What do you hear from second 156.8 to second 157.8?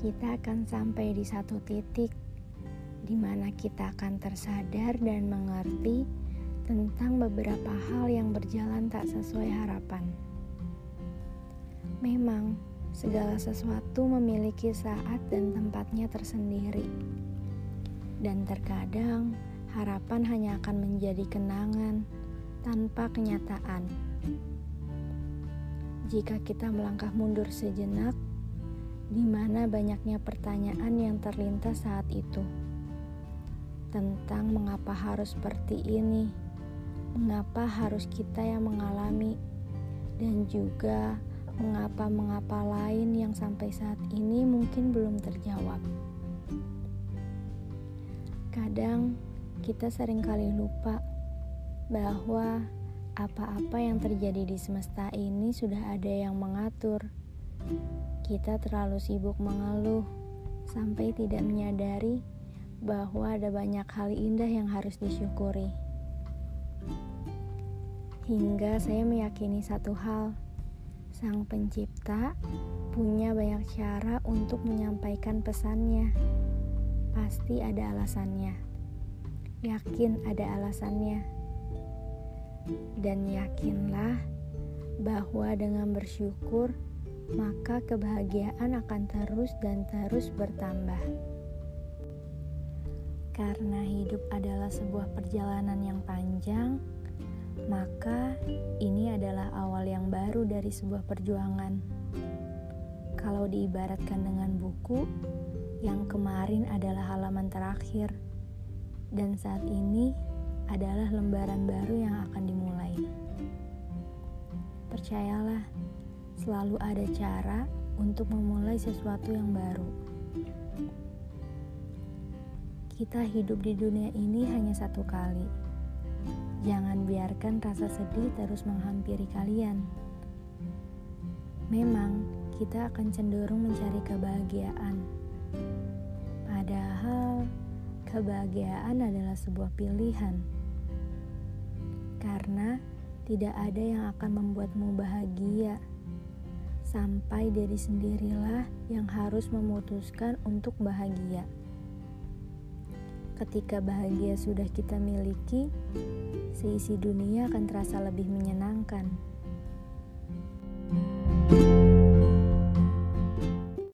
dunia akan